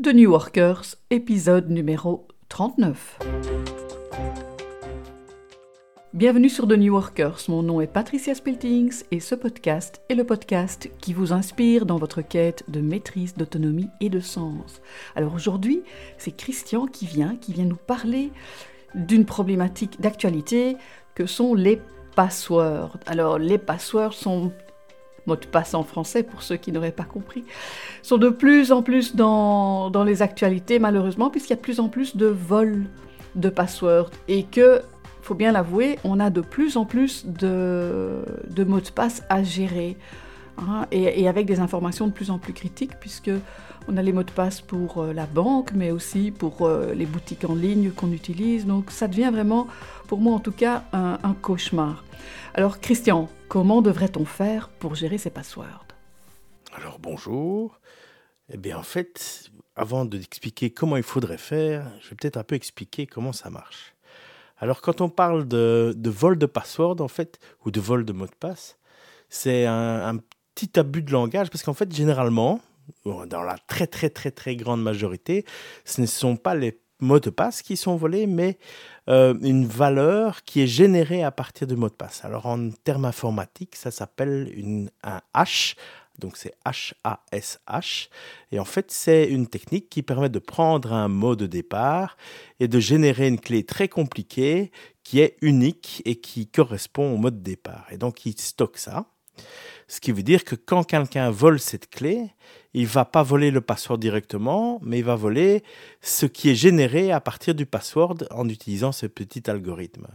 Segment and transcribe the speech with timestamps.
[0.00, 3.18] The New Workers, épisode numéro 39.
[6.14, 10.22] Bienvenue sur The New Workers, mon nom est Patricia Spiltings et ce podcast est le
[10.22, 14.80] podcast qui vous inspire dans votre quête de maîtrise, d'autonomie et de sens.
[15.16, 15.82] Alors aujourd'hui,
[16.16, 18.30] c'est Christian qui vient, qui vient nous parler
[18.94, 20.76] d'une problématique d'actualité
[21.16, 21.80] que sont les
[22.14, 22.98] passwords.
[23.06, 24.52] Alors les passwords sont
[25.28, 27.44] mot de passe en français pour ceux qui n'auraient pas compris,
[28.02, 31.80] sont de plus en plus dans, dans les actualités malheureusement puisqu'il y a de plus
[31.80, 32.84] en plus de vols
[33.34, 34.82] de passwords et que,
[35.22, 38.24] faut bien l'avouer, on a de plus en plus de,
[38.66, 39.96] mots de passe à gérer.
[40.58, 43.30] Hein, et, avec des informations de plus en plus critiques puisque
[43.86, 47.06] on a les mots de passe pour euh, la banque mais aussi pour euh, les
[47.06, 49.68] boutiques en ligne qu'on utilise donc ça devient vraiment
[50.08, 52.02] pour moi en tout cas un cauchemar
[52.54, 55.86] alors Christian Comment devrait-on faire pour gérer ces passwords?
[56.74, 57.80] Alors bonjour.
[58.52, 62.54] Eh bien en fait, avant d'expliquer comment il faudrait faire, je vais peut-être un peu
[62.54, 63.94] expliquer comment ça marche.
[64.58, 68.26] Alors quand on parle de, vol de password en fait, ou de vol de mot
[68.26, 68.78] de passe,
[69.28, 70.18] c'est un, un
[70.54, 72.60] petit abus de langage parce qu'en fait généralement,
[73.04, 75.44] dans la très très très très grande majorité,
[75.84, 78.58] ce ne sont pas les mots de passe qui sont volés, mais
[79.08, 82.24] euh, une valeur qui est générée à partir du mot de passe.
[82.24, 85.76] Alors en termes informatiques, ça s'appelle un hash,
[86.18, 88.08] donc c'est H-A-S-H.
[88.50, 92.16] Et en fait, c'est une technique qui permet de prendre un mot de départ
[92.60, 94.72] et de générer une clé très compliquée
[95.04, 97.86] qui est unique et qui correspond au mot de départ.
[97.90, 99.06] Et donc, il stocke ça.
[99.90, 102.30] Ce qui veut dire que quand quelqu'un vole cette clé,
[102.74, 105.62] il va pas voler le password directement, mais il va voler
[106.02, 110.06] ce qui est généré à partir du password en utilisant ce petit algorithme.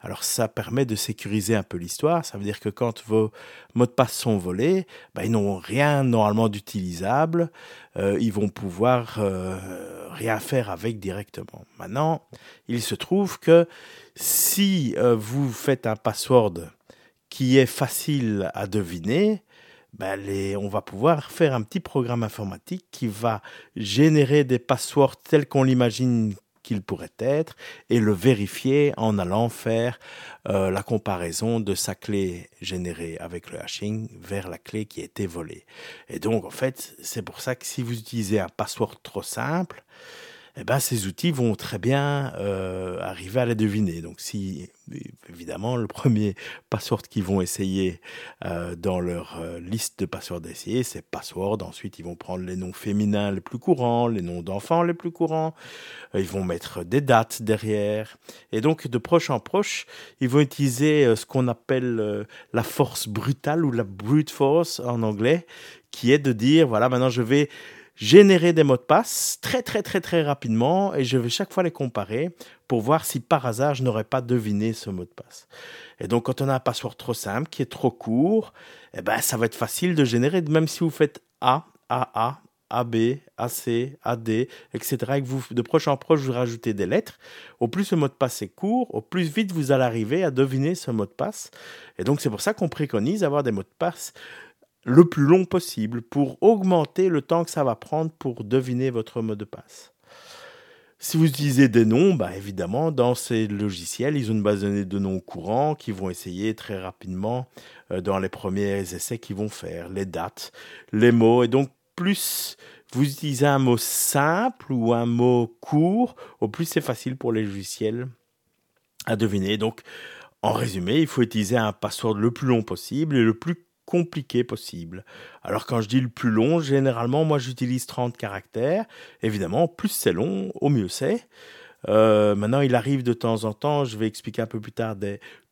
[0.00, 2.24] Alors ça permet de sécuriser un peu l'histoire.
[2.24, 3.30] Ça veut dire que quand vos
[3.74, 7.52] mots de passe sont volés, ben, ils n'ont rien normalement d'utilisable.
[7.96, 11.64] Euh, ils vont pouvoir euh, rien faire avec directement.
[11.78, 12.22] Maintenant,
[12.66, 13.68] il se trouve que
[14.16, 16.70] si euh, vous faites un password
[17.30, 19.42] qui est facile à deviner,
[19.98, 20.20] ben
[20.56, 23.42] on va pouvoir faire un petit programme informatique qui va
[23.76, 27.56] générer des passwords tels qu'on l'imagine qu'ils pourraient être
[27.88, 29.98] et le vérifier en allant faire
[30.48, 35.04] euh, la comparaison de sa clé générée avec le hashing vers la clé qui a
[35.04, 35.64] été volée.
[36.08, 39.82] Et donc, en fait, c'est pour ça que si vous utilisez un password trop simple,
[40.56, 44.00] eh ben, ces outils vont très bien euh, arriver à les deviner.
[44.02, 44.68] Donc, si
[45.28, 46.34] évidemment le premier
[46.68, 48.00] password qu'ils vont essayer
[48.44, 51.58] euh, dans leur euh, liste de passwords d'essayer, c'est password.
[51.62, 55.12] Ensuite, ils vont prendre les noms féminins les plus courants, les noms d'enfants les plus
[55.12, 55.54] courants.
[56.14, 58.16] Ils vont mettre des dates derrière.
[58.50, 59.86] Et donc, de proche en proche,
[60.20, 65.46] ils vont utiliser ce qu'on appelle la force brutale ou la brute force en anglais,
[65.90, 67.48] qui est de dire voilà, maintenant je vais
[68.00, 71.62] générer des mots de passe très très très très rapidement et je vais chaque fois
[71.62, 72.30] les comparer
[72.66, 75.46] pour voir si par hasard je n'aurais pas deviné ce mot de passe.
[76.00, 78.54] Et donc quand on a un password trop simple qui est trop court,
[78.94, 82.40] eh ben ça va être facile de générer même si vous faites A, AA,
[82.70, 82.96] AB,
[83.36, 84.28] AC, AD,
[84.72, 84.96] etc.
[85.16, 87.18] Et que vous, de proche en proche, vous rajoutez des lettres.
[87.58, 90.30] Au plus le mot de passe est court, au plus vite vous allez arriver à
[90.30, 91.50] deviner ce mot de passe.
[91.98, 94.14] Et donc c'est pour ça qu'on préconise d'avoir des mots de passe
[94.84, 99.22] le plus long possible pour augmenter le temps que ça va prendre pour deviner votre
[99.22, 99.92] mot de passe.
[101.02, 104.66] Si vous utilisez des noms, bah évidemment, dans ces logiciels, ils ont une base de
[104.66, 107.48] données de noms courants qui vont essayer très rapidement
[107.90, 110.52] euh, dans les premiers essais qu'ils vont faire, les dates,
[110.92, 111.42] les mots.
[111.42, 112.58] Et donc, plus
[112.92, 117.44] vous utilisez un mot simple ou un mot court, au plus c'est facile pour les
[117.44, 118.08] logiciels
[119.06, 119.56] à deviner.
[119.56, 119.82] Donc,
[120.42, 124.44] en résumé, il faut utiliser un password le plus long possible et le plus compliqué
[124.44, 125.04] possible.
[125.42, 128.84] Alors quand je dis le plus long, généralement moi j'utilise 30 caractères.
[129.22, 131.26] Évidemment, plus c'est long, au mieux c'est.
[131.88, 134.96] Euh, maintenant, il arrive de temps en temps, je vais expliquer un peu plus tard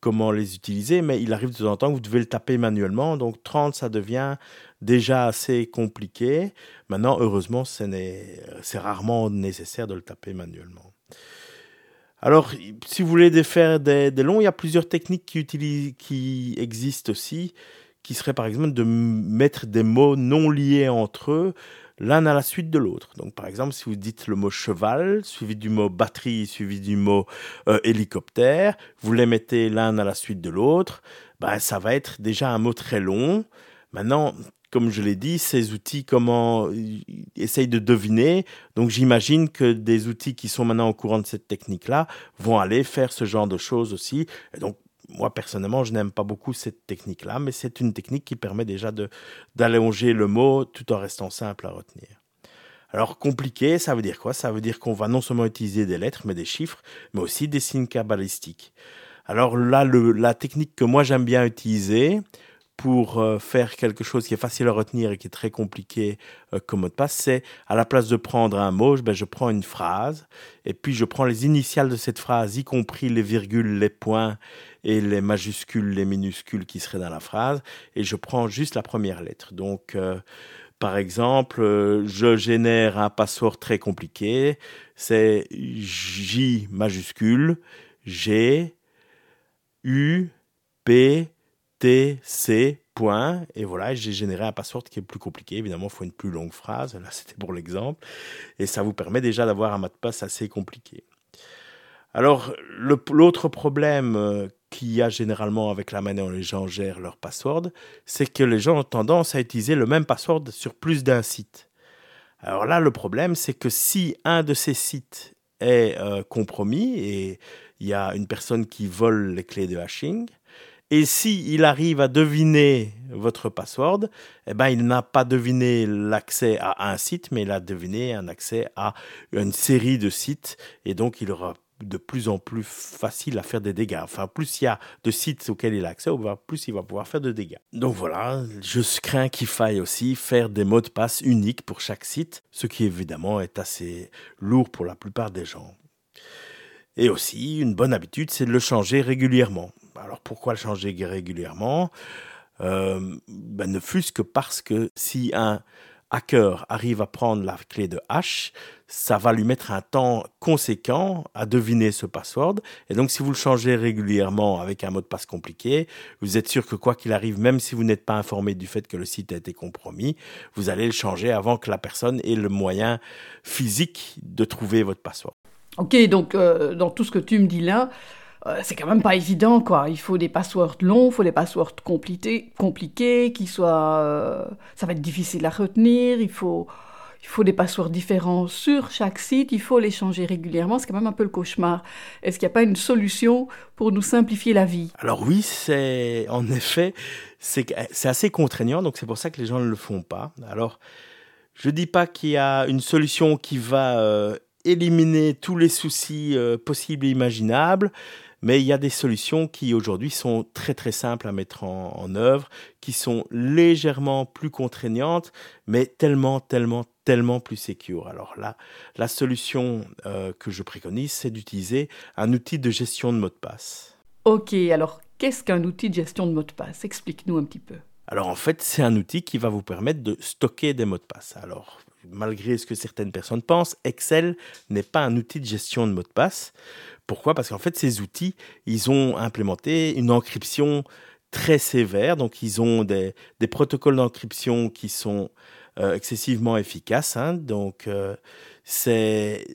[0.00, 2.59] comment les utiliser, mais il arrive de temps en temps que vous devez le taper
[2.59, 3.16] manuellement.
[3.16, 4.37] Donc 30, ça devient
[4.82, 6.53] déjà assez compliqué.
[6.88, 10.92] Maintenant, heureusement, c'est rarement nécessaire de le taper manuellement.
[12.21, 12.51] Alors,
[12.84, 17.54] si vous voulez faire des, des longs, il y a plusieurs techniques qui existent aussi
[18.09, 21.55] qui serait par exemple de mettre des mots non liés entre eux
[21.99, 23.10] l'un à la suite de l'autre.
[23.19, 26.97] Donc par exemple, si vous dites le mot cheval, suivi du mot batterie, suivi du
[26.97, 27.27] mot
[27.69, 31.03] euh, hélicoptère, vous les mettez l'un à la suite de l'autre,
[31.39, 33.45] ben, ça va être déjà un mot très long.
[33.93, 34.34] Maintenant,
[34.71, 36.71] comme je l'ai dit, ces outils, comment
[37.37, 38.47] essayent de deviner.
[38.75, 42.07] Donc j'imagine que des outils qui sont maintenant au courant de cette technique-là
[42.39, 44.27] vont aller faire ce genre de choses aussi.
[44.57, 44.78] Et donc
[45.09, 48.93] moi personnellement, je n'aime pas beaucoup cette technique-là, mais c'est une technique qui permet déjà
[49.57, 52.09] d'allonger le mot tout en restant simple à retenir.
[52.91, 54.33] Alors compliqué, ça veut dire quoi?
[54.33, 56.83] Ça veut dire qu'on va non seulement utiliser des lettres, mais des chiffres,
[57.13, 58.72] mais aussi des signes cabalistiques.
[59.27, 62.21] Alors là, la technique que moi j'aime bien utiliser
[62.78, 66.16] pour euh, faire quelque chose qui est facile à retenir et qui est très compliqué
[66.54, 69.25] euh, comme mot de passe, c'est à la place de prendre un mot, ben, je
[69.25, 70.28] prends une phrase
[70.65, 74.39] et puis je prends les initiales de cette phrase, y compris les virgules, les points
[74.84, 77.63] et les majuscules, les minuscules qui seraient dans la phrase,
[77.97, 79.54] et je prends juste la première lettre.
[79.54, 80.21] Donc euh,
[80.78, 81.60] par exemple,
[82.07, 84.57] je génère un password très compliqué.
[84.95, 87.57] C'est J majuscule,
[88.07, 88.77] G,
[89.83, 90.28] U,
[90.84, 91.33] P,
[91.78, 93.42] T, C, point.
[93.54, 95.57] Et voilà, j'ai généré un password qui est plus compliqué.
[95.57, 96.95] Évidemment, il faut une plus longue phrase.
[96.95, 98.04] Là, c'était pour l'exemple.
[98.59, 101.04] Et ça vous permet déjà d'avoir un mot de passe assez compliqué.
[102.15, 107.01] Alors, l'autre problème euh, qu'il y a généralement avec la manière dont les gens gèrent
[107.01, 107.71] leur password,
[108.07, 111.69] c'est que les gens ont tendance à utiliser le même password sur plus d'un site.
[112.41, 117.39] Alors là, le problème, c'est que si un de ces sites est euh, compromis et
[117.80, 120.28] il y a une personne qui vole les clés de hashing,
[120.91, 124.09] et si il arrive à deviner votre password,
[124.47, 128.29] eh ben, il n'a pas deviné l'accès à un site, mais il a deviné un
[128.29, 128.95] accès à
[129.33, 130.57] une série de sites.
[130.85, 134.01] Et donc, il aura de plus en plus facile à faire des dégâts.
[134.03, 136.11] Enfin, plus il y a de sites auxquels il a accès,
[136.47, 137.59] plus il va pouvoir faire de dégâts.
[137.73, 142.05] Donc voilà, je crains qu'il faille aussi faire des mots de passe uniques pour chaque
[142.05, 145.77] site, ce qui évidemment est assez lourd pour la plupart des gens.
[146.97, 149.71] Et aussi, une bonne habitude, c'est de le changer régulièrement.
[150.03, 151.91] Alors pourquoi le changer régulièrement?
[152.60, 155.60] Euh, ben, Ne fût-ce que parce que si un
[156.10, 158.53] hacker arrive à prendre la clé de hash,
[158.86, 162.56] ça va lui mettre un temps conséquent à deviner ce password.
[162.89, 165.86] Et donc, si vous le changez régulièrement avec un mot de passe compliqué,
[166.22, 168.86] vous êtes sûr que quoi qu'il arrive, même si vous n'êtes pas informé du fait
[168.86, 170.16] que le site a été compromis,
[170.54, 172.98] vous allez le changer avant que la personne ait le moyen
[173.42, 175.36] physique de trouver votre password.
[175.77, 177.91] Ok, donc euh, dans tout ce que tu me dis là,
[178.47, 179.89] euh, c'est quand même pas évident, quoi.
[179.89, 183.99] Il faut des passwords longs, il faut des passwords compliqués, qui soient...
[183.99, 184.45] Euh,
[184.77, 186.67] ça va être difficile à retenir, il faut...
[187.21, 190.95] Il faut des passwords différents sur chaque site, il faut les changer régulièrement, c'est quand
[190.95, 191.83] même un peu le cauchemar.
[192.23, 194.93] Est-ce qu'il n'y a pas une solution pour nous simplifier la vie?
[194.99, 196.95] Alors oui, c'est en effet,
[197.41, 197.75] c'est
[198.05, 200.33] assez contraignant, donc c'est pour ça que les gens ne le font pas.
[200.49, 200.79] Alors,
[201.55, 205.69] je ne dis pas qu'il y a une solution qui va euh, éliminer tous les
[205.69, 207.91] soucis possibles et imaginables.
[208.41, 212.15] Mais il y a des solutions qui aujourd'hui sont très très simples à mettre en,
[212.15, 212.49] œuvre,
[212.81, 215.33] qui sont légèrement plus contraignantes,
[215.67, 218.07] mais tellement, tellement, tellement plus sécures.
[218.07, 218.57] Alors là,
[218.97, 223.35] la solution euh, que je préconise, c'est d'utiliser un outil de gestion de mot de
[223.35, 223.97] passe.
[224.25, 226.85] Ok, alors qu'est-ce qu'un outil de gestion de mot de passe?
[226.85, 227.77] Explique-nous un petit peu.
[228.07, 231.03] Alors en fait, c'est un outil qui va vous permettre de stocker des mots de
[231.03, 231.37] passe.
[231.43, 234.36] Alors malgré ce que certaines personnes pensent, Excel
[234.71, 236.53] n'est pas un outil de gestion de mot de passe.
[237.06, 237.34] Pourquoi?
[237.34, 238.34] Parce qu'en fait, ces outils,
[238.66, 240.84] ils ont implémenté une encryption
[241.30, 242.16] très sévère.
[242.16, 243.15] Donc, ils ont des,
[243.50, 245.30] protocoles d'encryption qui sont
[245.78, 247.16] euh, excessivement efficaces.
[247.16, 247.34] Hein.
[247.34, 248.16] Donc, euh,
[248.65, 249.47] c'est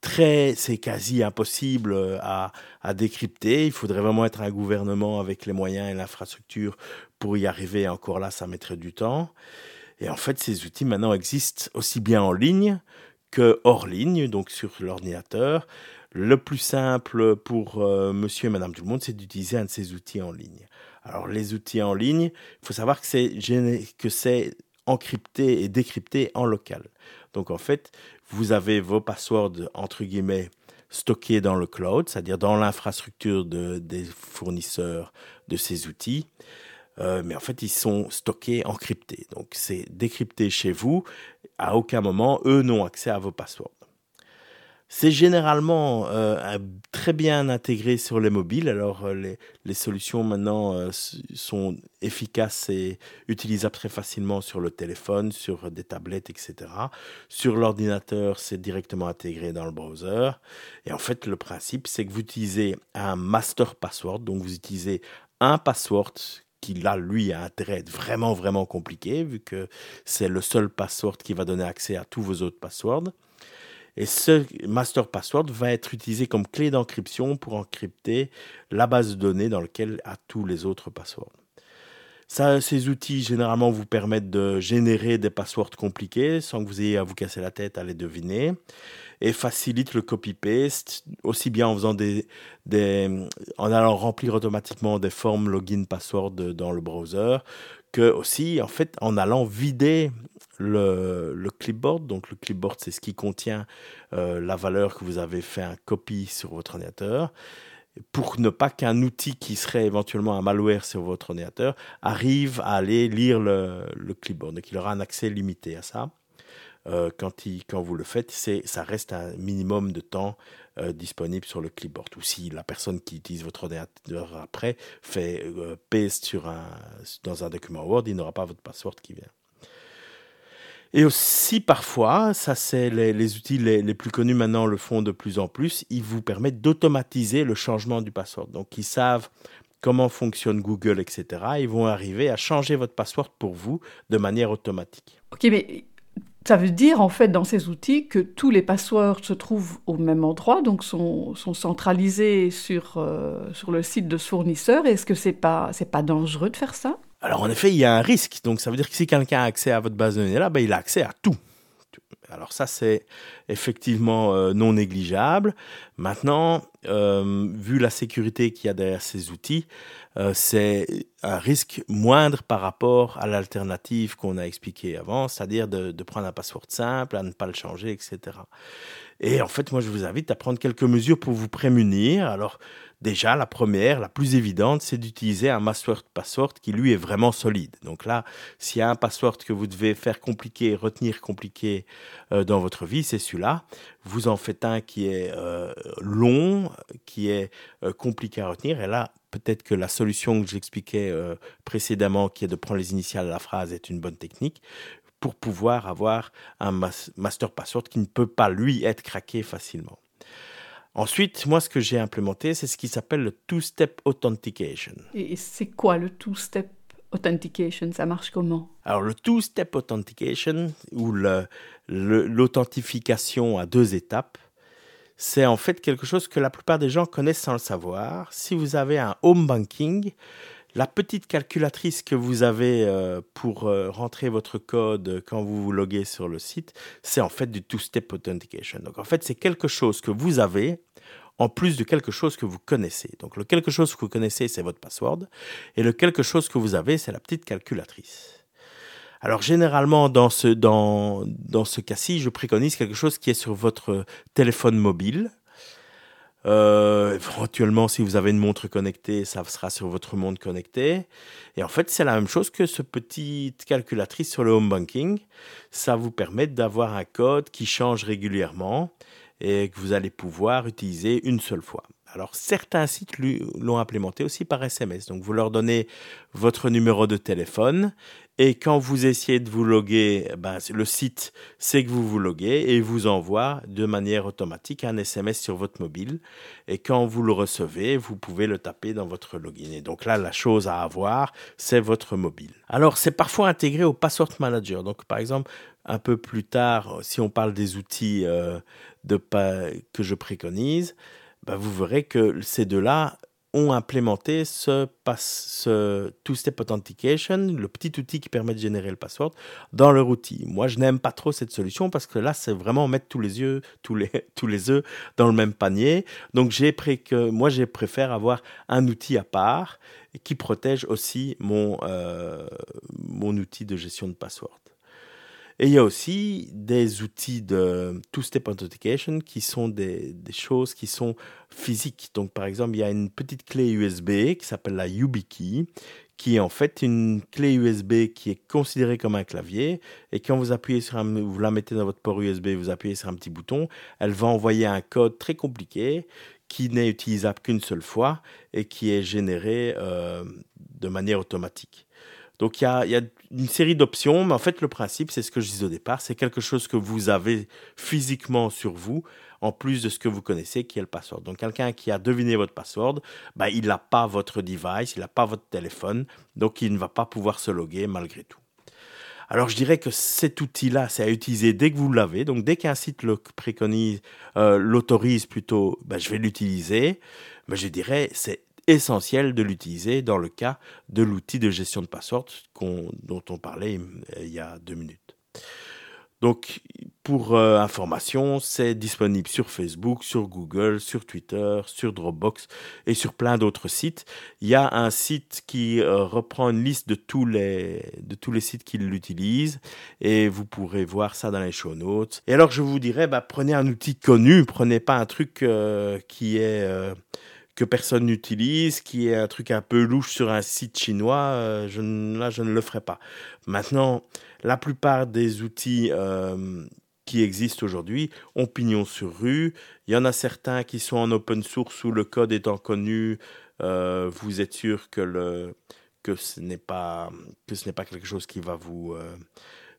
[0.00, 2.52] très, c'est quasi impossible euh, à,
[2.82, 3.66] à, décrypter.
[3.66, 6.76] Il faudrait vraiment être un gouvernement avec les moyens et l'infrastructure
[7.18, 7.88] pour y arriver.
[7.88, 9.32] Encore là, ça mettrait du temps.
[10.00, 12.80] Et en fait, ces outils maintenant existent aussi bien en ligne
[13.30, 15.66] que hors ligne, donc sur l'ordinateur.
[16.12, 19.70] Le plus simple pour euh, monsieur et madame tout le monde, c'est d'utiliser un de
[19.70, 20.66] ces outils en ligne.
[21.02, 23.06] Alors les outils en ligne, il faut savoir que
[24.08, 26.88] c'est, encrypté et décrypté en local.
[27.34, 27.92] Donc en fait,
[28.30, 30.50] vous avez vos passwords entre guillemets
[30.88, 35.12] stockés dans le cloud, c'est-à-dire dans l'infrastructure de, des fournisseurs
[35.48, 36.26] de ces outils.
[37.00, 39.26] Euh, mais en fait, ils sont stockés, encryptés.
[39.34, 41.04] Donc, c'est décrypté chez vous.
[41.58, 43.70] À aucun moment, eux n'ont accès à vos passwords.
[44.90, 46.58] C'est généralement euh,
[46.92, 48.70] très bien intégré sur les mobiles.
[48.70, 49.36] Alors euh,
[49.66, 56.30] les, solutions maintenant sont efficaces et utilisables très facilement sur le téléphone, sur des tablettes,
[56.30, 56.70] etc.
[57.28, 60.30] Sur l'ordinateur, c'est directement intégré dans le browser.
[60.86, 65.02] Et en fait, le principe, c'est que vous utilisez un master password, donc vous utilisez
[65.40, 66.14] un password
[66.60, 69.68] qui là, lui, a à être vraiment, vraiment compliqué, vu que
[70.04, 73.12] c'est le seul password qui va donner accès à tous vos autres passwords.
[73.96, 78.30] Et ce master password va être utilisé comme clé d'encryption pour encrypter
[78.70, 81.32] la base de données dans laquelle a tous les autres passwords.
[82.30, 86.98] Ça, ces outils généralement vous permettent de générer des passwords compliqués sans que vous ayez
[86.98, 88.52] à vous casser la tête à les deviner
[89.22, 92.26] et facilitent le copy-paste aussi bien en faisant des,
[93.58, 97.38] en allant remplir automatiquement des formes login password dans le browser
[97.92, 100.10] que aussi, en fait, en allant vider
[100.58, 103.66] le, le clipboard, donc le clipboard, c'est ce qui contient
[104.12, 107.32] euh, la valeur que vous avez fait un copie sur votre ordinateur,
[108.12, 112.74] pour ne pas qu'un outil qui serait éventuellement un malware sur votre ordinateur arrive à
[112.74, 114.54] aller lire le, le clipboard.
[114.54, 116.10] Donc il aura un accès limité à ça.
[116.88, 120.36] Euh, quand, vous le faites, ça reste un minimum de temps
[120.78, 122.08] euh, disponible sur le clipboard.
[122.16, 126.52] Ou si la personne qui utilise votre ordinateur après fait euh, paste sur
[127.24, 129.28] dans un document Word, il n'aura pas votre password qui vient.
[130.94, 135.38] Et aussi parfois, ça c'est les, outils les, plus connus maintenant le font de plus
[135.38, 138.48] en plus, ils vous permettent d'automatiser le changement du password.
[138.48, 139.28] Donc ils savent
[139.80, 141.42] comment fonctionne Google, etc.
[141.60, 145.20] Ils vont arriver à changer votre password pour vous de manière automatique.
[145.30, 145.84] Ok, mais
[146.46, 149.98] ça veut dire en fait dans ces outils que tous les passwords se trouvent au
[149.98, 154.86] même endroit, donc sont, sont centralisés sur, euh, sur le site de ce fournisseur.
[154.86, 156.98] Est-ce que c'est pas c'est pas dangereux de faire ça?
[157.20, 158.40] Alors en effet, il y a un risque.
[158.44, 160.50] Donc ça veut dire que si quelqu'un a accès à votre base de données là,
[160.50, 161.36] ben, il a accès à tout.
[162.30, 163.06] Alors ça, c'est
[163.48, 165.54] effectivement euh, non négligeable.
[165.96, 169.66] Maintenant, euh, vu la sécurité qu'il y a derrière ces outils,
[170.18, 170.86] euh, c'est
[171.22, 176.26] un risque moindre par rapport à l'alternative qu'on a expliquée avant, c'est-à-dire de, de, prendre
[176.26, 178.18] un password simple, à ne pas le changer, etc.
[179.20, 182.28] Et en fait, moi, je vous invite à prendre quelques mesures pour vous prémunir.
[182.28, 182.58] Alors,
[183.00, 187.30] Déjà, la première, la plus évidente, c'est d'utiliser un password password qui lui est vraiment
[187.30, 187.76] solide.
[187.82, 188.24] Donc là,
[188.58, 191.86] s'il y a un password que vous devez faire compliqué, retenir compliqué
[192.32, 193.64] euh, dans votre vie, c'est celui-là.
[194.02, 196.72] Vous en faites un qui est euh, long,
[197.06, 197.52] qui est
[197.84, 198.80] euh, compliqué à retenir.
[198.80, 201.14] Et là, peut-être que la solution que j'expliquais
[201.64, 204.60] précédemment, qui est de prendre les initiales de la phrase, est une bonne technique
[205.20, 206.72] pour pouvoir avoir un
[207.16, 209.98] master password qui ne peut pas, lui, être craqué facilement.
[210.98, 214.94] Ensuite, moi, ce que j'ai implémenté, c'est ce qui s'appelle le two-step authentication.
[215.14, 216.68] Et c'est quoi le two-step
[217.12, 217.92] authentication?
[217.92, 218.68] Ça marche comment?
[218.84, 221.12] Alors, le two-step authentication, ou
[221.86, 224.38] l'authentification à deux étapes,
[225.16, 228.32] c'est en fait quelque chose que la plupart des gens connaissent sans le savoir.
[228.32, 230.10] Si vous avez un home banking,
[230.74, 235.72] la petite calculatrice que vous avez euh, pour euh, rentrer votre code quand vous vous
[235.72, 236.72] loguez sur le site,
[237.02, 238.80] c'est en fait du two-step authentication.
[238.80, 240.80] Donc en fait, c'est quelque chose que vous avez
[241.38, 243.10] en plus de quelque chose que vous connaissez.
[243.20, 245.20] Donc le quelque chose que vous connaissez, c'est votre password,
[245.76, 248.44] et le quelque chose que vous avez, c'est la petite calculatrice.
[249.20, 253.54] Alors généralement dans ce dans dans ce cas-ci, je préconise quelque chose qui est sur
[253.54, 255.30] votre téléphone mobile.
[256.46, 261.06] Euh, éventuellement, si vous avez une montre connectée, ça sera sur votre montre connectée.
[261.56, 265.18] Et en fait, c'est la même chose que ce petit calculatrice sur le home banking.
[265.70, 268.92] Ça vous permet d'avoir un code qui change régulièrement
[269.40, 271.84] et que vous allez pouvoir utiliser une seule fois.
[272.12, 275.06] Alors certains sites l'ont implémenté aussi par SMS.
[275.06, 275.86] Donc vous leur donnez
[276.32, 277.92] votre numéro de téléphone
[278.40, 282.66] et quand vous essayez de vous loguer, ben, le site sait que vous vous loguez
[282.68, 286.20] et vous envoie de manière automatique un SMS sur votre mobile.
[286.68, 289.72] Et quand vous le recevez, vous pouvez le taper dans votre login.
[289.72, 292.52] Et donc là, la chose à avoir, c'est votre mobile.
[292.68, 294.84] Alors c'est parfois intégré au Password Manager.
[294.84, 295.50] Donc par exemple,
[295.84, 298.60] un peu plus tard, si on parle des outils euh,
[299.92, 300.94] que je préconise,
[301.44, 303.18] ben vous verrez que ces deux-là
[303.54, 304.86] ont implémenté ce,
[305.16, 309.32] ce two-step authentication, le petit outil qui permet de générer le password,
[309.72, 310.44] dans leur outil.
[310.46, 313.40] Moi, je n'aime pas trop cette solution parce que là, c'est vraiment mettre tous les
[313.40, 314.84] yeux, tous les, tous les œufs
[315.16, 316.04] dans le même panier.
[316.34, 319.78] Donc, j'ai que, moi, j'ai préféré avoir un outil à part
[320.24, 322.46] qui protège aussi mon, euh,
[322.98, 324.58] mon outil de gestion de password.
[325.60, 330.86] Et il y a aussi des outils de two-step authentication qui sont des, choses qui
[330.86, 331.16] sont
[331.50, 332.10] physiques.
[332.14, 335.66] Donc, par exemple, il y a une petite clé USB qui s'appelle la YubiKey,
[336.16, 339.80] qui est en fait une clé USB qui est considérée comme un clavier.
[340.12, 343.08] Et quand vous appuyez sur vous la mettez dans votre port USB, vous appuyez sur
[343.08, 346.06] un petit bouton, elle va envoyer un code très compliqué
[346.46, 348.22] qui n'est utilisable qu'une seule fois
[348.52, 350.24] et qui est généré euh,
[350.56, 351.87] de manière automatique.
[352.38, 355.40] Donc il y a, une série d'options, mais en fait le principe, c'est ce que
[355.40, 359.02] je disais au départ, c'est quelque chose que vous avez physiquement sur vous,
[359.40, 361.22] en plus de ce que vous connaissez, qui est le password.
[361.22, 363.00] Donc quelqu'un qui a deviné votre password,
[363.36, 366.88] bah, il n'a pas votre device, il n'a pas votre téléphone, donc il ne va
[366.88, 368.38] pas pouvoir se loguer malgré tout.
[369.30, 372.24] Alors je dirais que cet outil-là, c'est à utiliser dès que vous l'avez.
[372.24, 374.00] Donc dès qu'un site le préconise,
[374.36, 377.00] euh, l'autorise plutôt, bah, je vais l'utiliser.
[377.46, 380.60] Mais je dirais, c'est essentiel de l'utiliser dans le cas
[380.90, 382.26] de l'outil de gestion de password
[382.60, 385.16] dont on parlait euh, il y a deux minutes.
[386.20, 386.60] Donc,
[387.04, 392.48] pour euh, information, c'est disponible sur Facebook, sur Google, sur Twitter, sur Dropbox
[392.86, 394.04] et sur plein d'autres sites.
[394.40, 398.32] Il y a un site qui euh, reprend une liste de tous les, de tous
[398.32, 399.60] les sites qui l'utilisent
[400.00, 402.24] et vous pourrez voir ça dans les show notes.
[402.26, 405.44] Et alors, je vous dirais, bah, prenez un outil connu, prenez pas un truc
[406.08, 406.94] qui est
[407.58, 411.80] que personne n'utilise, qui est un truc un peu louche sur un site chinois, je,
[412.16, 413.00] là je ne le ferai pas.
[413.48, 414.04] Maintenant,
[414.44, 416.64] la plupart des outils euh,
[417.04, 419.54] qui existent aujourd'hui ont pignon sur rue.
[419.88, 423.18] Il y en a certains qui sont en open source où le code étant connu,
[423.60, 425.56] euh, vous êtes sûr que, le,
[426.04, 427.10] que ce n'est pas,
[427.48, 429.16] que ce pas quelque chose qui va vous, euh,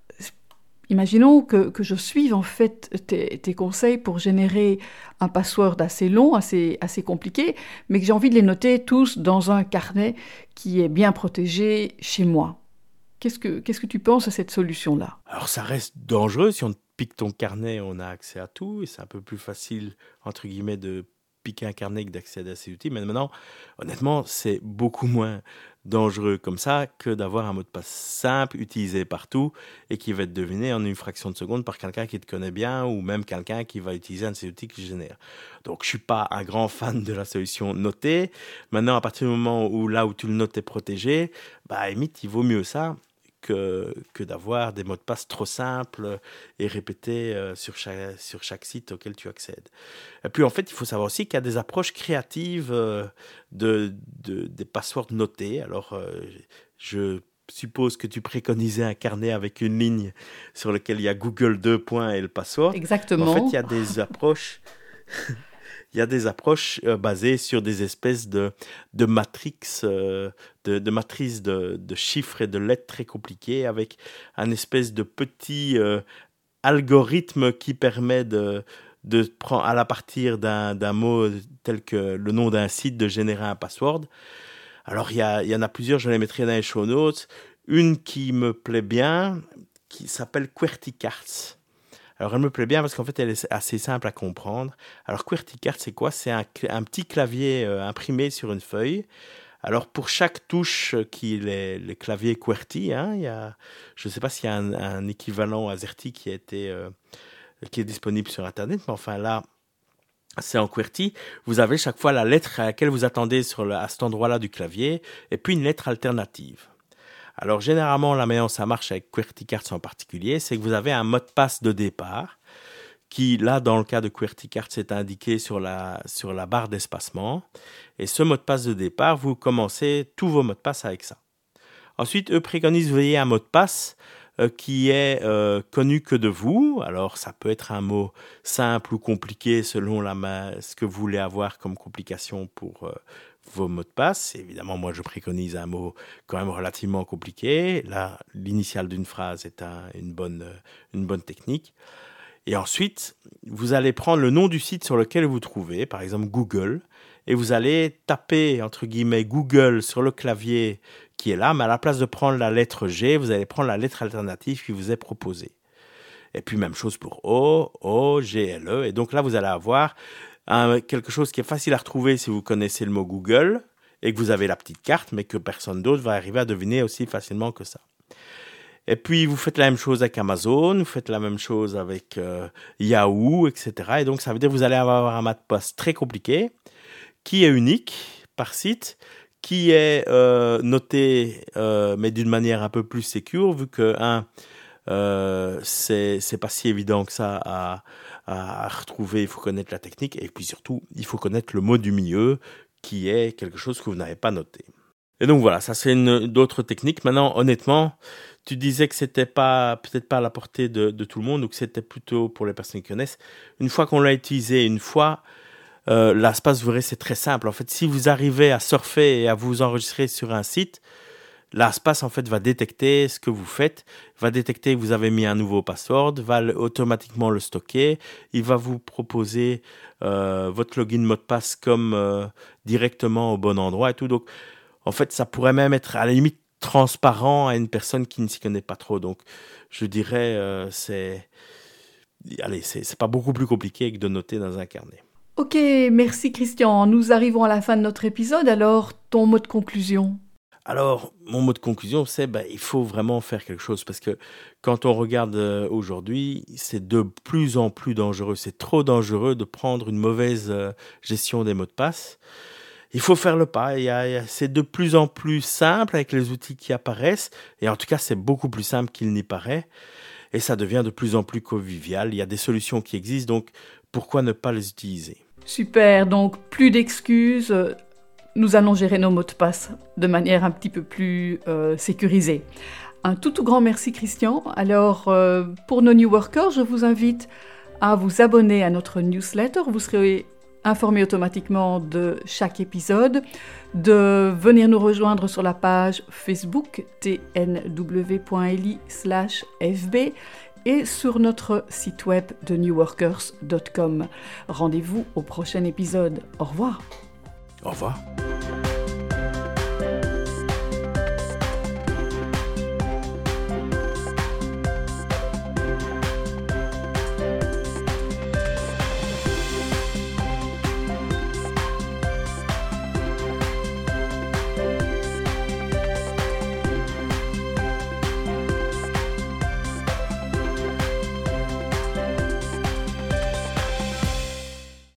[0.89, 4.79] Imaginons que, je suive en fait tes, conseils pour générer
[5.19, 7.55] un password assez long, assez, assez compliqué,
[7.89, 10.15] mais que j'ai envie de les noter tous dans un carnet
[10.55, 12.61] qui est bien protégé chez moi.
[13.19, 15.19] Qu'est-ce que, qu'est-ce que tu penses à cette solution-là?
[15.27, 18.85] Alors ça reste dangereux si on pique ton carnet, on a accès à tout et
[18.85, 21.03] c'est un peu plus facile, entre guillemets, de
[21.41, 22.91] piquer un carnet que d'accéder à ces outils.
[22.91, 23.31] Mais maintenant,
[23.79, 25.41] honnêtement, c'est beaucoup moins
[25.83, 29.51] dangereux comme ça que d'avoir un mot de passe simple, utilisé partout
[29.89, 32.51] et qui va être deviné en une fraction de seconde par quelqu'un qui te connaît
[32.51, 35.17] bien ou même quelqu'un qui va utiliser un de ces outils qui génère.
[35.63, 38.29] Donc, je suis pas un grand fan de la solution notée.
[38.69, 41.31] Maintenant, à partir du moment où là où tu le notes est protégé,
[41.67, 42.95] bah, limite, il vaut mieux ça
[43.41, 46.19] que, que d'avoir des mots de passe trop simples
[46.59, 49.69] et répétés euh, sur, chaque, sur chaque site auquel tu accèdes.
[50.23, 53.07] Et puis en fait, il faut savoir aussi qu'il y a des approches créatives euh,
[53.51, 55.61] de, de, des passwords notés.
[55.61, 56.21] Alors, euh,
[56.77, 60.13] je suppose que tu préconisais un carnet avec une ligne
[60.53, 62.73] sur lequel il y a Google 2 points et le password.
[62.75, 63.31] Exactement.
[63.31, 64.61] En fait, il y a des approches
[65.93, 68.51] il y a des approches euh, basées sur des espèces de,
[68.93, 69.05] de
[69.83, 70.31] euh,
[70.63, 73.97] de, matrices de, chiffres et de lettres très compliquées avec
[74.37, 76.01] un espèce de petit euh,
[76.63, 78.63] algorithme qui permet de,
[79.39, 81.27] prendre à la partir d'un mot
[81.63, 84.01] tel que le nom d'un site de générer un password.
[84.85, 87.27] Alors il y, il y en a plusieurs, je les mettrai dans les show notes.
[87.67, 89.41] Une qui me plaît bien,
[89.89, 90.93] qui s'appelle QWERTY
[92.21, 94.77] alors elle me plaît bien parce qu'en fait elle est assez simple à comprendre.
[95.07, 96.11] Alors QWERTY c'est quoi?
[96.11, 99.07] C'est un, petit clavier euh, imprimé sur une feuille.
[99.63, 103.57] Alors pour chaque touche qui est le clavier QWERTY, hein, il y a,
[103.95, 106.91] je ne sais pas s'il y a un, équivalent AZERTY qui, a euh,
[107.71, 109.41] qui est disponible sur Internet, mais enfin là,
[110.37, 111.15] c'est en QWERTY.
[111.47, 114.51] Vous avez chaque fois la lettre à laquelle vous attendez sur à cet endroit-là du
[114.51, 116.67] clavier, et puis une lettre alternative.
[117.37, 120.91] Alors généralement, la manière dont ça marche avec QWERTY en particulier, c'est que vous avez
[120.91, 122.39] un mot de passe de départ
[123.11, 126.01] qui, là, dans le cas de QWERTY Cards, est indiqué sur la,
[126.47, 127.43] barre d'espacement.
[127.99, 131.03] Et ce mot de passe de départ, vous commencez tous vos mots de passe avec
[131.03, 131.17] ça.
[131.97, 133.97] Ensuite, eux préconisent de veiller un mot de passe
[134.39, 136.81] euh, qui est euh, connu que de vous.
[136.85, 138.13] Alors, ça peut être un mot
[138.43, 140.15] simple ou compliqué selon la
[140.61, 142.93] ce que vous voulez avoir comme complication pour euh,
[143.53, 144.35] vos mots de passe.
[144.35, 145.95] Évidemment, moi, je préconise un mot
[146.27, 147.81] quand même relativement compliqué.
[147.83, 149.63] Là, l'initiale d'une phrase est
[149.95, 150.45] une, bonne,
[150.93, 151.73] une bonne technique.
[152.47, 156.25] Et ensuite, vous allez prendre le nom du site sur lequel vous trouvez, par exemple
[156.25, 156.81] Google,
[157.27, 160.81] et vous allez taper, entre guillemets, Google sur le clavier
[161.17, 163.67] qui est là, mais à la place de prendre la lettre G, vous allez prendre
[163.67, 165.51] la lettre alternative qui vous est proposée.
[166.33, 168.85] Et puis même chose pour O, O, G, L, E.
[168.85, 169.95] Et donc là, vous allez avoir
[170.47, 173.63] quelque chose qui est facile à retrouver si vous connaissez le mot Google
[174.01, 176.83] et que vous avez la petite carte, mais que personne d'autre va arriver à deviner
[176.83, 177.81] aussi facilement que ça.
[178.87, 182.17] Et puis vous faites la même chose avec Amazon, vous faites la même chose avec
[182.17, 182.47] euh,
[182.79, 183.73] Yahoo, etc.
[183.99, 186.49] Et donc ça veut dire que vous allez avoir un mat de poste très compliqué,
[187.23, 187.93] qui est unique
[188.35, 188.97] par site,
[189.41, 194.25] qui est euh, noté, euh, mais d'une manière un peu plus sécure, vu que, un,
[195.63, 197.83] c'est pas si évident que ça à,
[198.25, 201.77] à, retrouver, il faut connaître la technique, et puis surtout, il faut connaître le mot
[201.77, 202.39] du milieu,
[202.81, 204.65] qui est quelque chose que vous n'avez pas noté.
[205.19, 207.05] Et donc voilà, ça c'est une d'autres techniques.
[207.05, 207.95] Maintenant, honnêtement,
[208.45, 211.47] tu disais que c'était pas peut-être pas à la portée de, tout le monde ou
[211.47, 213.19] que c'était plutôt pour les personnes qui connaissent.
[213.59, 215.21] Une fois qu'on l'a utilisé une fois,
[215.89, 217.47] euh, l'espace vrai c'est très simple.
[217.47, 220.81] En fait, si vous arrivez à surfer et à vous enregistrer sur un site,
[221.53, 223.85] l'espace en fait va détecter ce que vous faites,
[224.19, 227.99] va détecter que vous avez mis un nouveau password, va automatiquement le stocker,
[228.33, 229.61] il va vous proposer
[230.03, 232.25] euh, votre login mot de passe comme euh,
[232.65, 234.07] directement au bon endroit et tout.
[234.07, 234.29] Donc,
[234.85, 238.27] en fait, ça pourrait même être à la limite transparent à une personne qui ne
[238.27, 238.99] s'y connaît pas trop.
[238.99, 239.19] Donc,
[239.69, 240.37] je dirais,
[240.69, 241.27] c'est,
[242.41, 245.03] allez, c'est pas beaucoup plus compliqué que de noter dans un carnet.
[245.37, 245.55] Ok,
[245.91, 246.85] merci Christian.
[246.85, 250.19] Nous arrivons à la fin de notre épisode, alors ton mot de conclusion?
[250.63, 254.17] Alors, mon mot de conclusion, c'est ben, il faut vraiment faire quelque chose parce que
[254.61, 258.35] quand on regarde euh, aujourd'hui, c'est de plus en plus dangereux.
[258.35, 260.71] C'est trop dangereux de prendre une mauvaise euh,
[261.01, 262.19] gestion des mots de passe.
[262.93, 263.75] Il faut faire le pas.
[264.27, 267.31] C'est de plus en plus simple avec les outils qui apparaissent.
[267.61, 269.67] Et en tout cas, c'est beaucoup plus simple qu'il n'y paraît.
[270.33, 272.13] Et ça devient de plus en plus convivial.
[272.13, 273.33] Il y a des solutions qui existent.
[273.33, 273.49] Donc,
[273.91, 275.17] pourquoi ne pas les utiliser?
[275.45, 277.53] Super, donc plus d'excuses.
[278.35, 282.43] Nous allons gérer nos mots de passe de manière un petit peu plus euh, sécurisée.
[283.03, 284.43] Un tout tout grand merci Christian.
[284.55, 287.27] Alors euh, pour nos new workers, je vous invite
[287.81, 289.61] à vous abonner à notre newsletter.
[289.67, 290.25] Vous serez
[290.63, 293.23] informé automatiquement de chaque épisode,
[293.73, 298.79] de venir nous rejoindre sur la page Facebook tnw.li
[299.59, 299.95] fb
[300.65, 304.07] et sur notre site web de newworkers.com.
[304.47, 306.21] Rendez-vous au prochain épisode.
[306.39, 306.81] Au revoir.
[307.63, 308.40] Over.